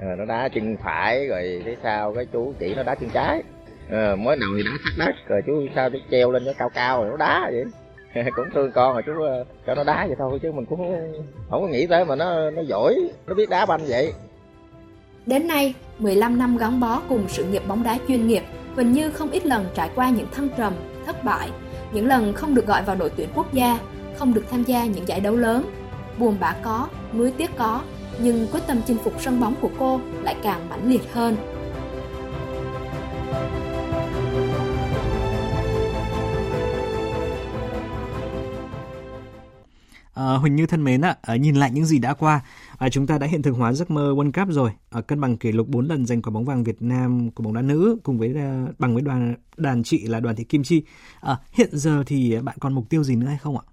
Ờ, 0.00 0.06
nó 0.18 0.24
đá 0.24 0.48
chân 0.48 0.76
phải 0.84 1.26
rồi 1.28 1.62
thế 1.64 1.76
sau 1.82 2.14
cái 2.14 2.26
chú 2.32 2.52
chỉ 2.58 2.74
nó 2.74 2.82
đá 2.82 2.94
chân 2.94 3.10
trái. 3.10 3.42
Ờ, 3.90 4.16
mới 4.16 4.36
đầu 4.36 4.50
thì 4.56 4.62
đá 4.62 4.70
thắt 4.84 5.06
đất 5.06 5.14
rồi 5.28 5.42
chú 5.46 5.66
sao 5.74 5.90
chú 5.90 5.98
treo 6.10 6.30
lên 6.30 6.44
nó 6.44 6.52
cao 6.58 6.68
cao 6.74 7.02
rồi 7.02 7.10
nó 7.10 7.16
đá 7.16 7.50
vậy 7.52 7.64
cũng 8.36 8.46
thương 8.54 8.72
con 8.72 8.92
rồi 8.92 9.02
chú 9.06 9.22
ờ, 9.22 9.44
cho 9.66 9.74
nó 9.74 9.84
đá 9.84 10.06
vậy 10.06 10.16
thôi 10.18 10.38
chứ 10.42 10.52
mình 10.52 10.64
cũng 10.64 10.78
không 11.50 11.62
có 11.62 11.68
nghĩ 11.68 11.86
tới 11.86 12.04
mà 12.04 12.16
nó 12.16 12.50
nó 12.50 12.62
giỏi 12.62 12.94
nó 13.26 13.34
biết 13.34 13.50
đá 13.50 13.66
banh 13.66 13.80
vậy 13.88 14.12
Đến 15.26 15.48
nay, 15.48 15.74
15 15.98 16.38
năm 16.38 16.56
gắn 16.56 16.80
bó 16.80 17.00
cùng 17.08 17.24
sự 17.28 17.44
nghiệp 17.44 17.62
bóng 17.68 17.82
đá 17.82 17.98
chuyên 18.08 18.26
nghiệp, 18.26 18.42
Huỳnh 18.74 18.92
Như 18.92 19.10
không 19.10 19.30
ít 19.30 19.46
lần 19.46 19.66
trải 19.74 19.90
qua 19.94 20.10
những 20.10 20.26
thăng 20.32 20.48
trầm, 20.58 20.72
thất 21.06 21.24
bại, 21.24 21.50
những 21.92 22.06
lần 22.06 22.32
không 22.32 22.54
được 22.54 22.66
gọi 22.66 22.82
vào 22.82 22.96
đội 22.96 23.10
tuyển 23.16 23.28
quốc 23.34 23.52
gia, 23.52 23.78
không 24.18 24.34
được 24.34 24.44
tham 24.50 24.62
gia 24.62 24.84
những 24.84 25.08
giải 25.08 25.20
đấu 25.20 25.36
lớn. 25.36 25.70
Buồn 26.18 26.36
bã 26.40 26.54
có, 26.62 26.88
nuối 27.14 27.30
tiếc 27.30 27.50
có, 27.56 27.80
nhưng 28.18 28.46
quyết 28.52 28.60
tâm 28.66 28.78
chinh 28.86 28.96
phục 29.04 29.12
sân 29.20 29.40
bóng 29.40 29.54
của 29.60 29.70
cô 29.78 30.00
lại 30.22 30.36
càng 30.42 30.68
mãnh 30.68 30.90
liệt 30.90 31.12
hơn. 31.12 31.36
À, 40.16 40.24
Huỳnh 40.40 40.56
Như 40.56 40.66
thân 40.66 40.84
mến 40.84 41.00
ạ, 41.00 41.16
à, 41.22 41.36
nhìn 41.36 41.54
lại 41.54 41.70
những 41.72 41.84
gì 41.84 41.98
đã 41.98 42.14
qua, 42.14 42.40
à, 42.78 42.88
chúng 42.88 43.06
ta 43.06 43.18
đã 43.18 43.26
hiện 43.26 43.42
thực 43.42 43.52
hóa 43.52 43.72
giấc 43.72 43.90
mơ 43.90 44.14
World 44.16 44.32
Cup 44.32 44.54
rồi, 44.54 44.70
à, 44.90 45.00
cân 45.00 45.20
bằng 45.20 45.36
kỷ 45.36 45.52
lục 45.52 45.66
4 45.68 45.86
lần 45.86 46.06
giành 46.06 46.22
quả 46.22 46.30
bóng 46.30 46.44
vàng 46.44 46.64
Việt 46.64 46.76
Nam 46.80 47.30
của 47.34 47.42
bóng 47.42 47.54
đá 47.54 47.62
nữ 47.62 47.98
cùng 48.02 48.18
với 48.18 48.34
à, 48.36 48.66
bằng 48.78 48.94
với 48.94 49.02
đoàn 49.02 49.34
đàn 49.56 49.82
chị 49.82 50.06
là 50.08 50.20
đoàn 50.20 50.36
thị 50.36 50.44
Kim 50.44 50.62
Chi. 50.62 50.82
À, 51.20 51.36
hiện 51.52 51.68
giờ 51.72 52.02
thì 52.06 52.36
bạn 52.44 52.56
còn 52.60 52.74
mục 52.74 52.84
tiêu 52.90 53.02
gì 53.02 53.16
nữa 53.16 53.26
hay 53.26 53.38
không 53.38 53.56
ạ? 53.56 53.64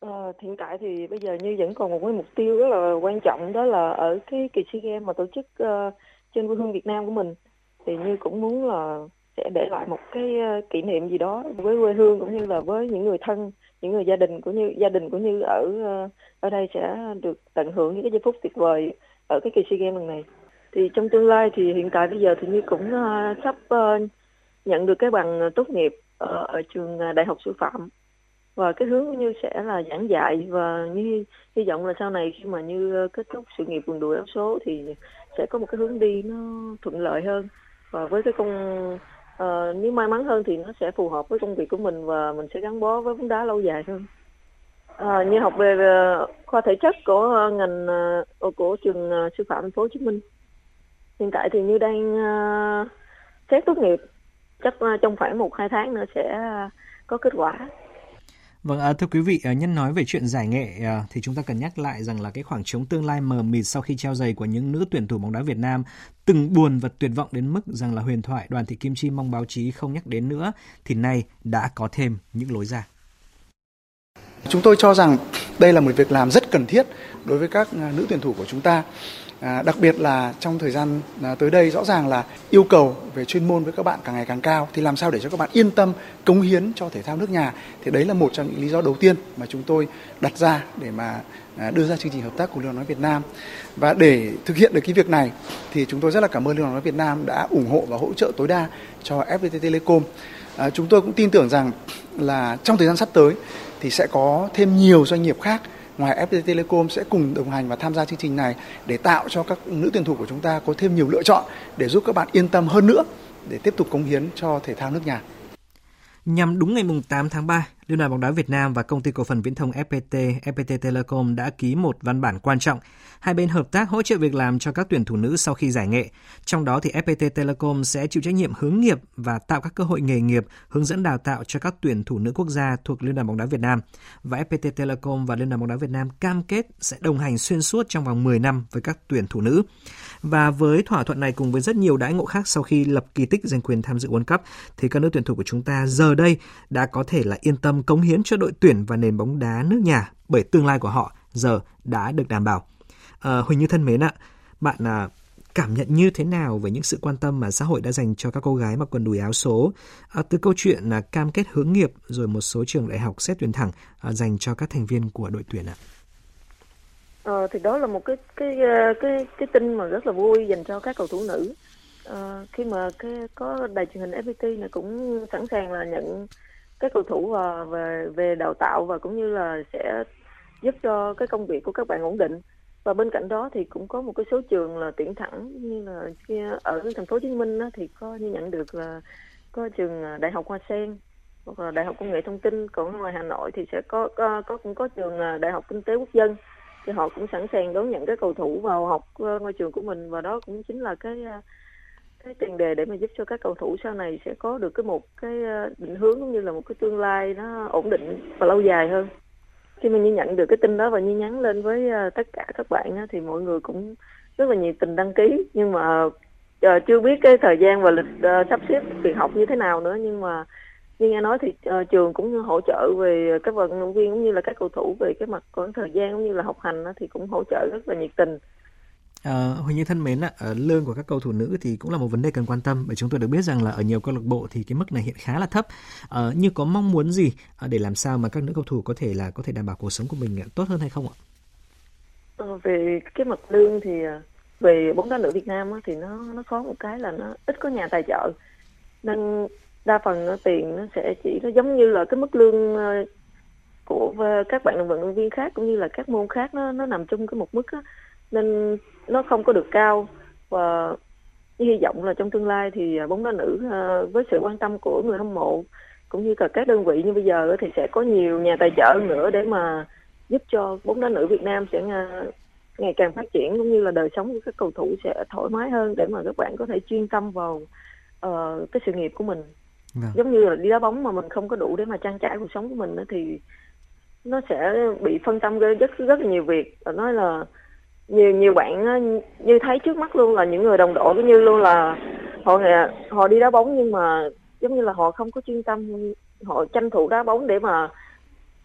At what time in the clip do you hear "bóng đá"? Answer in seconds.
43.14-43.44, 65.18-65.42, 118.10-118.30, 133.26-133.44, 135.60-135.76, 149.16-149.62, 244.96-245.18, 263.08-263.32, 270.84-271.08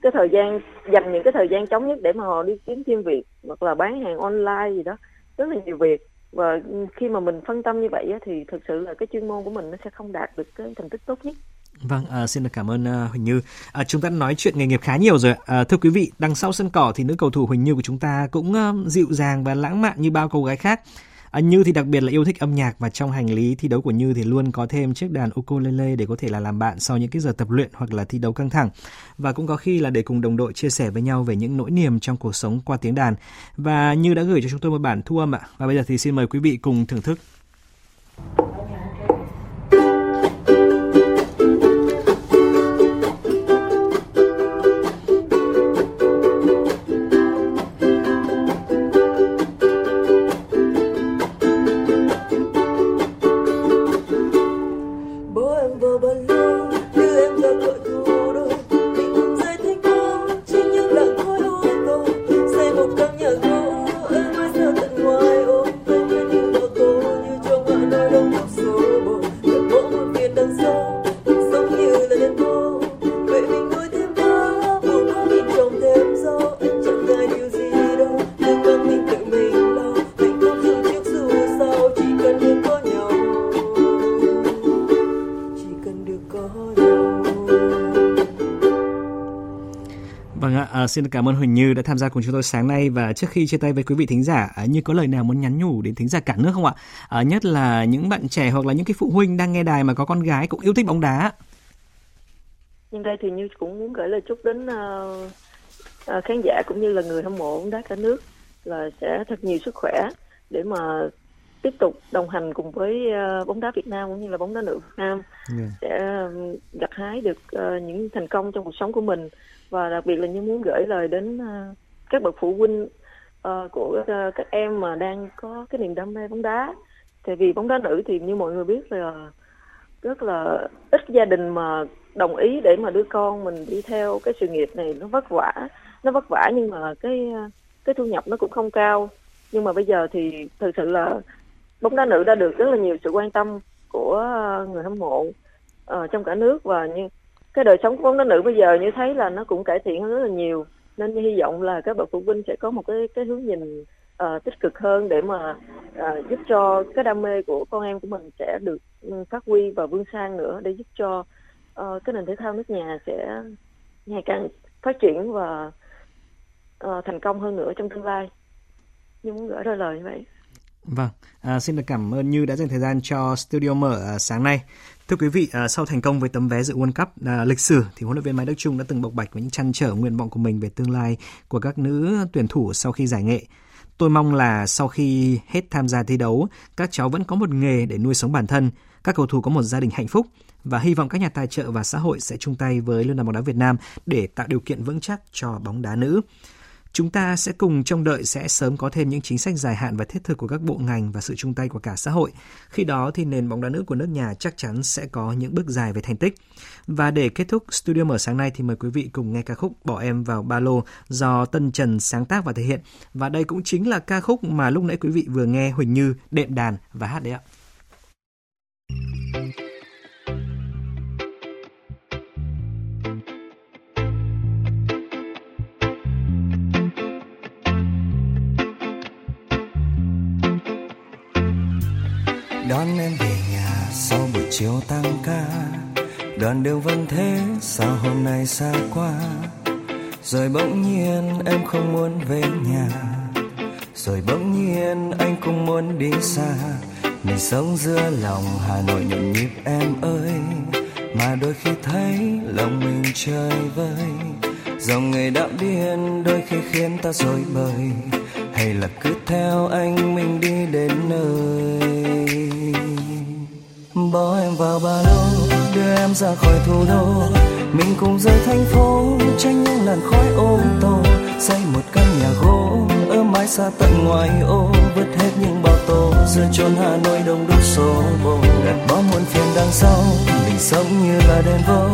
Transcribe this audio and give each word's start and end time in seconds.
cái 0.01 0.11
thời 0.11 0.29
gian, 0.29 0.59
dành 0.91 1.13
những 1.13 1.23
cái 1.23 1.31
thời 1.31 1.47
gian 1.47 1.67
trống 1.67 1.87
nhất 1.87 1.99
để 2.01 2.13
mà 2.13 2.25
họ 2.25 2.43
đi 2.43 2.57
kiếm 2.65 2.83
thêm 2.83 3.03
việc 3.03 3.23
hoặc 3.47 3.63
là 3.63 3.75
bán 3.75 4.01
hàng 4.01 4.17
online 4.17 4.75
gì 4.75 4.83
đó. 4.83 4.97
Rất 5.37 5.49
là 5.49 5.55
nhiều 5.65 5.77
việc. 5.77 6.07
Và 6.31 6.59
khi 6.95 7.09
mà 7.09 7.19
mình 7.19 7.41
phân 7.41 7.63
tâm 7.63 7.81
như 7.81 7.87
vậy 7.91 8.13
thì 8.21 8.43
thực 8.47 8.61
sự 8.67 8.79
là 8.79 8.93
cái 8.93 9.07
chuyên 9.07 9.27
môn 9.27 9.43
của 9.43 9.51
mình 9.51 9.71
nó 9.71 9.77
sẽ 9.83 9.89
không 9.89 10.11
đạt 10.11 10.37
được 10.37 10.47
cái 10.55 10.73
thành 10.75 10.89
tích 10.89 11.01
tốt 11.05 11.19
nhất. 11.23 11.35
Vâng, 11.81 12.05
à, 12.05 12.27
xin 12.27 12.43
được 12.43 12.49
cảm 12.53 12.71
ơn 12.71 12.83
uh, 12.83 13.11
Huỳnh 13.11 13.23
Như. 13.23 13.41
À, 13.71 13.83
chúng 13.83 14.01
ta 14.01 14.09
đã 14.09 14.15
nói 14.15 14.35
chuyện 14.35 14.57
nghề 14.57 14.67
nghiệp 14.67 14.81
khá 14.81 14.97
nhiều 14.97 15.17
rồi. 15.17 15.35
À, 15.45 15.63
thưa 15.63 15.77
quý 15.77 15.89
vị, 15.89 16.11
đằng 16.19 16.35
sau 16.35 16.53
sân 16.53 16.69
cỏ 16.69 16.91
thì 16.95 17.03
nữ 17.03 17.15
cầu 17.17 17.29
thủ 17.29 17.45
Huỳnh 17.45 17.63
Như 17.63 17.75
của 17.75 17.81
chúng 17.81 17.99
ta 17.99 18.27
cũng 18.31 18.51
uh, 18.51 18.87
dịu 18.87 19.07
dàng 19.09 19.43
và 19.43 19.53
lãng 19.53 19.81
mạn 19.81 20.01
như 20.01 20.11
bao 20.11 20.29
cô 20.29 20.43
gái 20.43 20.57
khác. 20.57 20.81
À, 21.31 21.39
Như 21.39 21.63
thì 21.63 21.71
đặc 21.71 21.85
biệt 21.85 22.03
là 22.03 22.11
yêu 22.11 22.25
thích 22.25 22.39
âm 22.39 22.55
nhạc 22.55 22.75
và 22.79 22.89
trong 22.89 23.11
hành 23.11 23.29
lý 23.29 23.55
thi 23.55 23.67
đấu 23.67 23.81
của 23.81 23.91
Như 23.91 24.13
thì 24.13 24.23
luôn 24.23 24.51
có 24.51 24.65
thêm 24.65 24.93
chiếc 24.93 25.11
đàn 25.11 25.29
ukulele 25.39 25.95
để 25.95 26.05
có 26.05 26.15
thể 26.19 26.29
là 26.29 26.39
làm 26.39 26.59
bạn 26.59 26.79
sau 26.79 26.97
những 26.97 27.09
cái 27.09 27.19
giờ 27.19 27.31
tập 27.37 27.49
luyện 27.49 27.69
hoặc 27.73 27.93
là 27.93 28.03
thi 28.03 28.19
đấu 28.19 28.33
căng 28.33 28.49
thẳng. 28.49 28.69
Và 29.17 29.31
cũng 29.31 29.47
có 29.47 29.57
khi 29.57 29.79
là 29.79 29.89
để 29.89 30.01
cùng 30.01 30.21
đồng 30.21 30.37
đội 30.37 30.53
chia 30.53 30.69
sẻ 30.69 30.89
với 30.89 31.01
nhau 31.01 31.23
về 31.23 31.35
những 31.35 31.57
nỗi 31.57 31.71
niềm 31.71 31.99
trong 31.99 32.17
cuộc 32.17 32.35
sống 32.35 32.59
qua 32.65 32.77
tiếng 32.77 32.95
đàn. 32.95 33.15
Và 33.57 33.93
Như 33.93 34.13
đã 34.13 34.23
gửi 34.23 34.41
cho 34.41 34.49
chúng 34.49 34.59
tôi 34.59 34.71
một 34.71 34.81
bản 34.81 35.01
thu 35.05 35.17
âm 35.17 35.35
ạ. 35.35 35.41
Và 35.57 35.67
bây 35.67 35.75
giờ 35.75 35.83
thì 35.87 35.97
xin 35.97 36.15
mời 36.15 36.27
quý 36.27 36.39
vị 36.39 36.57
cùng 36.57 36.85
thưởng 36.85 37.01
thức. 37.01 37.19
Xin 90.93 91.09
cảm 91.09 91.29
ơn 91.29 91.35
Huỳnh 91.35 91.53
Như 91.53 91.73
đã 91.73 91.81
tham 91.81 91.97
gia 91.97 92.09
cùng 92.09 92.23
chúng 92.23 92.33
tôi 92.33 92.43
sáng 92.43 92.67
nay 92.67 92.89
và 92.89 93.13
trước 93.13 93.27
khi 93.29 93.47
chia 93.47 93.57
tay 93.57 93.73
với 93.73 93.83
quý 93.83 93.95
vị 93.95 94.05
thính 94.05 94.23
giả, 94.23 94.49
à, 94.55 94.65
như 94.65 94.81
có 94.81 94.93
lời 94.93 95.07
nào 95.07 95.23
muốn 95.23 95.41
nhắn 95.41 95.57
nhủ 95.57 95.81
đến 95.81 95.95
thính 95.95 96.07
giả 96.07 96.19
cả 96.19 96.35
nước 96.37 96.51
không 96.53 96.65
ạ? 96.65 96.73
À, 97.09 97.23
nhất 97.23 97.45
là 97.45 97.85
những 97.85 98.09
bạn 98.09 98.27
trẻ 98.29 98.49
hoặc 98.49 98.65
là 98.65 98.73
những 98.73 98.85
cái 98.85 98.95
phụ 98.97 99.09
huynh 99.13 99.37
đang 99.37 99.53
nghe 99.53 99.63
đài 99.63 99.83
mà 99.83 99.93
có 99.93 100.05
con 100.05 100.23
gái 100.23 100.47
cũng 100.47 100.59
yêu 100.59 100.73
thích 100.73 100.85
bóng 100.85 101.01
đá. 101.01 101.31
Nhân 102.91 103.03
đây 103.03 103.17
thì 103.21 103.31
Như 103.31 103.47
cũng 103.59 103.79
muốn 103.79 103.93
gửi 103.93 104.07
lời 104.07 104.21
chúc 104.27 104.39
đến 104.43 104.65
uh, 104.65 106.23
khán 106.25 106.41
giả 106.43 106.61
cũng 106.67 106.81
như 106.81 106.93
là 106.93 107.01
người 107.01 107.23
hâm 107.23 107.35
mộ 107.35 107.59
bóng 107.59 107.69
đá 107.69 107.81
cả 107.89 107.95
nước 107.95 108.21
là 108.63 108.89
sẽ 109.01 109.23
thật 109.27 109.43
nhiều 109.43 109.57
sức 109.65 109.75
khỏe 109.75 110.09
để 110.49 110.63
mà 110.63 110.77
tiếp 111.61 111.73
tục 111.79 111.99
đồng 112.11 112.29
hành 112.29 112.53
cùng 112.53 112.71
với 112.71 112.95
uh, 113.41 113.47
bóng 113.47 113.59
đá 113.59 113.71
Việt 113.75 113.87
Nam 113.87 114.09
cũng 114.09 114.21
như 114.21 114.27
là 114.27 114.37
bóng 114.37 114.53
đá 114.53 114.61
nữ 114.61 114.79
Việt 114.79 114.97
Nam 114.97 115.21
yeah. 115.59 115.71
sẽ 115.81 115.99
gặt 116.73 116.89
hái 116.91 117.21
được 117.21 117.37
những 117.81 118.09
thành 118.13 118.27
công 118.27 118.51
trong 118.51 118.63
cuộc 118.63 118.75
sống 118.79 118.91
của 118.91 119.01
mình 119.01 119.29
và 119.73 119.89
đặc 119.89 120.05
biệt 120.05 120.15
là 120.15 120.27
như 120.27 120.41
muốn 120.41 120.61
gửi 120.61 120.85
lời 120.87 121.07
đến 121.07 121.37
ờ, 121.37 121.73
các 122.09 122.21
bậc 122.21 122.35
phụ 122.39 122.53
huynh 122.57 122.83
uh, 123.47 123.71
của 123.71 124.01
uh, 124.01 124.35
các 124.35 124.47
em 124.49 124.79
mà 124.79 124.95
đang 124.95 125.29
có 125.35 125.65
cái 125.69 125.79
niềm 125.79 125.95
đam 125.95 126.13
mê 126.13 126.27
bóng 126.27 126.41
đá. 126.41 126.73
Tại 127.25 127.35
vì 127.35 127.53
bóng 127.53 127.67
đá 127.67 127.77
nữ 127.77 128.01
thì 128.05 128.19
như 128.19 128.35
mọi 128.35 128.53
người 128.53 128.63
biết 128.63 128.91
là 128.91 129.31
rất 130.01 130.23
là 130.23 130.67
ít 130.91 131.01
gia 131.09 131.25
đình 131.25 131.49
mà 131.49 131.83
đồng 132.15 132.35
ý 132.35 132.61
để 132.63 132.75
mà 132.75 132.89
đứa 132.89 133.03
con 133.03 133.43
mình 133.43 133.65
đi 133.69 133.81
theo 133.81 134.19
cái 134.23 134.33
sự 134.39 134.47
nghiệp 134.47 134.69
này 134.73 134.95
nó 134.99 135.07
vất 135.07 135.29
vả 135.29 135.51
nó 136.03 136.11
vất 136.11 136.29
vả 136.29 136.51
nhưng 136.55 136.69
mà 136.69 136.93
cái 136.99 137.33
cái 137.85 137.95
thu 137.95 138.05
nhập 138.05 138.27
nó 138.27 138.37
cũng 138.37 138.51
không 138.51 138.71
cao. 138.71 139.09
Nhưng 139.51 139.63
mà 139.63 139.73
bây 139.73 139.85
giờ 139.85 140.07
thì 140.11 140.49
thực 140.59 140.71
sự 140.77 140.85
là 140.85 141.19
bóng 141.81 141.95
đá 141.95 142.05
nữ 142.05 142.23
đã 142.23 142.35
được 142.35 142.57
rất 142.57 142.69
là 142.69 142.77
nhiều 142.77 142.97
sự 143.03 143.09
quan 143.09 143.31
tâm 143.31 143.59
của 143.89 144.23
người 144.69 144.83
hâm 144.83 144.99
mộ 144.99 145.21
uh, 145.21 146.11
trong 146.11 146.23
cả 146.23 146.35
nước 146.35 146.63
và 146.63 146.85
như 146.85 147.07
cái 147.53 147.65
đời 147.65 147.77
sống 147.83 147.97
của 147.97 148.03
bóng 148.03 148.17
đá 148.17 148.23
nữ 148.23 148.41
bây 148.41 148.55
giờ 148.55 148.77
như 148.81 148.91
thấy 148.95 149.13
là 149.13 149.29
nó 149.29 149.43
cũng 149.43 149.63
cải 149.63 149.79
thiện 149.85 150.07
rất 150.07 150.19
là 150.19 150.27
nhiều. 150.27 150.65
Nên 150.97 151.15
hy 151.15 151.39
vọng 151.39 151.61
là 151.61 151.81
các 151.81 151.97
bậc 151.97 152.09
phụ 152.11 152.23
huynh 152.25 152.41
sẽ 152.47 152.55
có 152.59 152.71
một 152.71 152.87
cái 152.87 153.07
cái 153.15 153.25
hướng 153.25 153.45
nhìn 153.45 153.81
uh, 153.81 154.43
tích 154.43 154.59
cực 154.59 154.79
hơn 154.79 155.09
để 155.09 155.21
mà 155.21 155.55
uh, 155.99 156.29
giúp 156.29 156.39
cho 156.49 156.83
cái 156.95 157.03
đam 157.03 157.21
mê 157.21 157.41
của 157.41 157.65
con 157.69 157.83
em 157.83 157.99
của 157.99 158.07
mình 158.07 158.29
sẽ 158.39 158.59
được 158.61 158.77
ừ, 159.01 159.23
phát 159.29 159.43
huy 159.45 159.71
và 159.71 159.85
vươn 159.85 160.03
sang 160.11 160.37
nữa 160.37 160.59
để 160.63 160.71
giúp 160.71 160.87
cho 160.95 161.19
uh, 161.81 162.03
cái 162.03 162.13
nền 162.13 162.25
thể 162.25 162.35
thao 162.35 162.53
nước 162.53 162.69
nhà 162.69 162.97
sẽ 163.05 163.41
ngày 164.05 164.21
càng 164.25 164.47
phát 164.81 164.99
triển 164.99 165.31
và 165.31 165.71
uh, 166.87 167.05
thành 167.05 167.19
công 167.19 167.39
hơn 167.39 167.55
nữa 167.55 167.73
trong 167.75 167.89
tương 167.89 168.05
lai. 168.05 168.29
Nhưng 169.23 169.35
muốn 169.35 169.47
gửi 169.47 169.63
ra 169.63 169.75
lời 169.75 169.97
như 169.97 170.03
vậy. 170.03 170.25
Vâng, 170.85 171.09
à, 171.41 171.59
xin 171.59 171.75
được 171.75 171.83
cảm 171.87 172.13
ơn 172.13 172.29
Như 172.29 172.45
đã 172.45 172.55
dành 172.55 172.67
thời 172.69 172.79
gian 172.79 173.01
cho 173.03 173.35
Studio 173.35 173.73
Mở 173.73 174.13
à, 174.13 174.19
sáng 174.19 174.43
nay. 174.43 174.61
Thưa 175.07 175.15
quý 175.15 175.27
vị, 175.27 175.47
à, 175.51 175.67
sau 175.67 175.85
thành 175.85 176.01
công 176.01 176.19
với 176.19 176.29
tấm 176.29 176.47
vé 176.47 176.63
dự 176.63 176.75
World 176.75 176.91
Cup 176.91 177.25
à, 177.25 177.45
lịch 177.45 177.59
sử 177.59 177.85
thì 177.95 178.05
huấn 178.05 178.15
luyện 178.15 178.23
viên 178.23 178.35
Mai 178.35 178.45
Đức 178.45 178.53
trung 178.57 178.77
đã 178.77 178.85
từng 178.87 179.01
bộc 179.01 179.13
bạch 179.13 179.33
với 179.33 179.41
những 179.41 179.51
chăn 179.51 179.73
trở 179.73 179.93
nguyện 179.93 180.17
vọng 180.17 180.29
của 180.29 180.39
mình 180.39 180.59
về 180.59 180.69
tương 180.69 180.91
lai 180.91 181.17
của 181.47 181.59
các 181.59 181.77
nữ 181.77 182.25
tuyển 182.33 182.47
thủ 182.47 182.73
sau 182.73 182.91
khi 182.91 183.07
giải 183.07 183.23
nghệ. 183.23 183.45
Tôi 183.97 184.09
mong 184.09 184.35
là 184.35 184.67
sau 184.67 184.87
khi 184.87 185.39
hết 185.47 185.71
tham 185.71 185.87
gia 185.87 186.03
thi 186.03 186.17
đấu, 186.17 186.47
các 186.77 186.91
cháu 186.91 187.09
vẫn 187.09 187.23
có 187.23 187.35
một 187.35 187.49
nghề 187.49 187.85
để 187.85 187.97
nuôi 187.97 188.13
sống 188.13 188.31
bản 188.31 188.47
thân, 188.47 188.71
các 189.03 189.15
cầu 189.15 189.27
thủ 189.27 189.41
có 189.41 189.51
một 189.51 189.63
gia 189.63 189.79
đình 189.79 189.89
hạnh 189.93 190.07
phúc 190.07 190.27
và 190.63 190.79
hy 190.79 190.93
vọng 190.93 191.09
các 191.09 191.21
nhà 191.21 191.29
tài 191.29 191.47
trợ 191.47 191.71
và 191.71 191.83
xã 191.83 191.97
hội 191.97 192.19
sẽ 192.19 192.37
chung 192.37 192.55
tay 192.55 192.81
với 192.81 193.03
Liên 193.03 193.15
đoàn 193.15 193.25
bóng 193.25 193.35
đá 193.35 193.41
Việt 193.41 193.55
Nam 193.55 193.77
để 194.05 194.27
tạo 194.27 194.47
điều 194.47 194.59
kiện 194.59 194.83
vững 194.83 194.99
chắc 194.99 195.21
cho 195.31 195.59
bóng 195.63 195.81
đá 195.81 195.95
nữ. 195.95 196.21
Chúng 196.93 197.09
ta 197.09 197.35
sẽ 197.35 197.51
cùng 197.51 197.83
trông 197.83 198.03
đợi 198.03 198.23
sẽ 198.23 198.47
sớm 198.47 198.77
có 198.77 198.89
thêm 198.89 199.09
những 199.09 199.21
chính 199.21 199.37
sách 199.37 199.55
dài 199.57 199.75
hạn 199.75 199.97
và 199.97 200.05
thiết 200.05 200.23
thực 200.23 200.37
của 200.37 200.47
các 200.47 200.61
bộ 200.61 200.77
ngành 200.77 201.11
và 201.11 201.21
sự 201.21 201.35
chung 201.37 201.53
tay 201.53 201.69
của 201.69 201.79
cả 201.79 201.95
xã 201.95 202.11
hội. 202.11 202.31
Khi 202.69 202.83
đó 202.83 203.11
thì 203.13 203.25
nền 203.25 203.49
bóng 203.49 203.61
đá 203.61 203.69
nữ 203.69 203.83
của 203.87 203.95
nước 203.95 204.09
nhà 204.09 204.33
chắc 204.39 204.57
chắn 204.57 204.83
sẽ 204.83 205.05
có 205.05 205.31
những 205.31 205.55
bước 205.55 205.67
dài 205.67 205.93
về 205.93 206.01
thành 206.01 206.17
tích. 206.17 206.35
Và 206.87 207.11
để 207.11 207.29
kết 207.29 207.47
thúc 207.47 207.63
studio 207.71 208.03
mở 208.03 208.17
sáng 208.17 208.37
nay 208.37 208.51
thì 208.55 208.63
mời 208.63 208.75
quý 208.75 208.89
vị 208.89 209.09
cùng 209.13 209.33
nghe 209.33 209.41
ca 209.41 209.55
khúc 209.55 209.85
Bỏ 209.85 209.99
em 209.99 210.23
vào 210.23 210.43
ba 210.43 210.59
lô 210.59 210.83
do 211.07 211.45
Tân 211.45 211.71
Trần 211.71 211.99
sáng 211.99 212.25
tác 212.25 212.45
và 212.45 212.53
thể 212.53 212.63
hiện. 212.63 212.79
Và 213.13 213.29
đây 213.29 213.43
cũng 213.43 213.63
chính 213.63 213.89
là 213.89 213.99
ca 213.99 214.21
khúc 214.21 214.43
mà 214.43 214.69
lúc 214.69 214.83
nãy 214.83 214.97
quý 214.97 215.09
vị 215.09 215.27
vừa 215.29 215.45
nghe 215.45 215.71
Huỳnh 215.71 215.93
Như, 215.93 216.15
đệm 216.31 216.55
đàn 216.55 216.77
và 216.93 217.07
hát 217.07 217.23
đấy 217.23 217.33
ạ. 217.33 217.39
Sau 233.95 234.29
buổi 234.33 234.43
chiều 234.49 234.81
tăng 234.87 235.17
ca, 235.23 235.45
đoàn 236.39 236.63
đường 236.63 236.81
vâng 236.81 236.97
vẫn 236.97 237.05
thế, 237.07 237.39
sao 237.61 237.95
hôm 237.95 238.23
nay 238.23 238.45
xa 238.45 238.73
quá? 238.93 239.13
Rồi 240.23 240.49
bỗng 240.49 240.81
nhiên 240.81 241.39
em 241.45 241.65
không 241.65 241.93
muốn 241.93 242.19
về 242.27 242.41
nhà. 242.65 242.87
Rồi 243.95 244.21
bỗng 244.27 244.51
nhiên 244.51 245.11
anh 245.19 245.35
cũng 245.45 245.65
muốn 245.65 245.99
đi 245.99 246.11
xa. 246.21 246.55
Mình 247.23 247.39
sống 247.39 247.77
giữa 247.77 248.09
lòng 248.09 248.43
hà 248.67 248.81
nội 248.87 249.05
nhộn 249.05 249.31
nhịp 249.31 249.49
em 249.63 250.01
ơi. 250.01 250.31
Mà 251.15 251.35
đôi 251.35 251.53
khi 251.53 251.71
thấy 251.83 252.39
lòng 252.45 252.79
mình 252.79 253.03
chơi 253.13 253.51
vơi. 253.75 254.07
Dòng 254.79 255.11
người 255.11 255.29
đạo 255.29 255.49
điên 255.59 256.23
đôi 256.23 256.43
khi 256.47 256.57
khiến 256.71 256.97
ta 257.01 257.13
dối 257.13 257.43
bời. 257.53 257.91
Hay 258.53 258.73
là 258.73 258.87
cứ 259.01 259.13
theo 259.25 259.67
anh 259.67 260.15
mình 260.15 260.39
đi 260.39 260.65
đến 260.71 260.91
nơi? 261.09 262.02
Bỏ 263.95 264.37
em 264.41 264.55
vào 264.55 264.79
ba 264.79 265.01
lô, 265.01 265.55
đưa 265.75 265.95
em 265.95 266.15
ra 266.15 266.35
khỏi 266.35 266.59
thủ 266.65 266.85
đô. 266.87 267.23
Mình 267.73 267.95
cùng 267.99 268.19
rời 268.19 268.39
thành 268.45 268.65
phố, 268.65 269.17
tránh 269.37 269.63
những 269.63 269.85
làn 269.85 269.99
khói 270.11 270.27
ô 270.37 270.59
tô. 270.81 270.97
Xây 271.39 271.59
một 271.73 271.81
căn 271.91 272.05
nhà 272.19 272.29
gỗ, 272.41 272.87
ở 273.09 273.23
mái 273.23 273.47
xa 273.47 273.71
tận 273.79 274.05
ngoài 274.05 274.29
ô. 274.47 274.69
Vứt 274.95 275.07
hết 275.17 275.31
những 275.41 275.63
bao 275.63 275.75
tô 275.87 276.13
giữa 276.27 276.47
chốn 276.51 276.75
hà 276.75 276.97
nội 277.03 277.19
đông 277.25 277.47
đúc 277.47 277.63
số 277.63 278.03
bồ. 278.23 278.37
Gạt 278.65 278.87
bỏ 278.89 278.95
muôn 278.95 279.25
phiền 279.25 279.45
đằng 279.55 279.71
sau, 279.71 280.03
mình 280.45 280.59
sống 280.59 281.03
như 281.03 281.17
là 281.27 281.41
đèn 281.45 281.61
vô. 281.67 281.87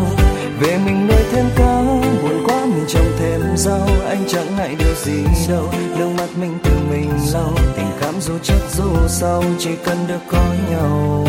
Về 0.59 0.77
mình 0.85 1.07
nuôi 1.07 1.23
thêm 1.31 1.45
cá 1.55 1.81
buồn 2.21 2.43
quá 2.47 2.65
mình 2.65 2.85
trồng 2.87 3.11
thêm 3.19 3.41
rau. 3.55 3.87
Anh 4.07 4.23
chẳng 4.27 4.55
ngại 4.57 4.75
điều 4.79 4.95
gì 5.05 5.23
đâu, 5.49 5.63
nước 5.97 6.09
mắt 6.17 6.29
mình 6.41 6.57
tự 6.63 6.71
mình 6.89 7.11
lau. 7.33 7.53
Tình 7.75 7.91
cảm 8.01 8.21
dù 8.21 8.33
trước 8.43 8.61
dù 8.77 9.07
sau, 9.07 9.43
chỉ 9.59 9.69
cần 9.85 9.97
được 10.07 10.19
có 10.31 10.43
nhau. 10.71 11.25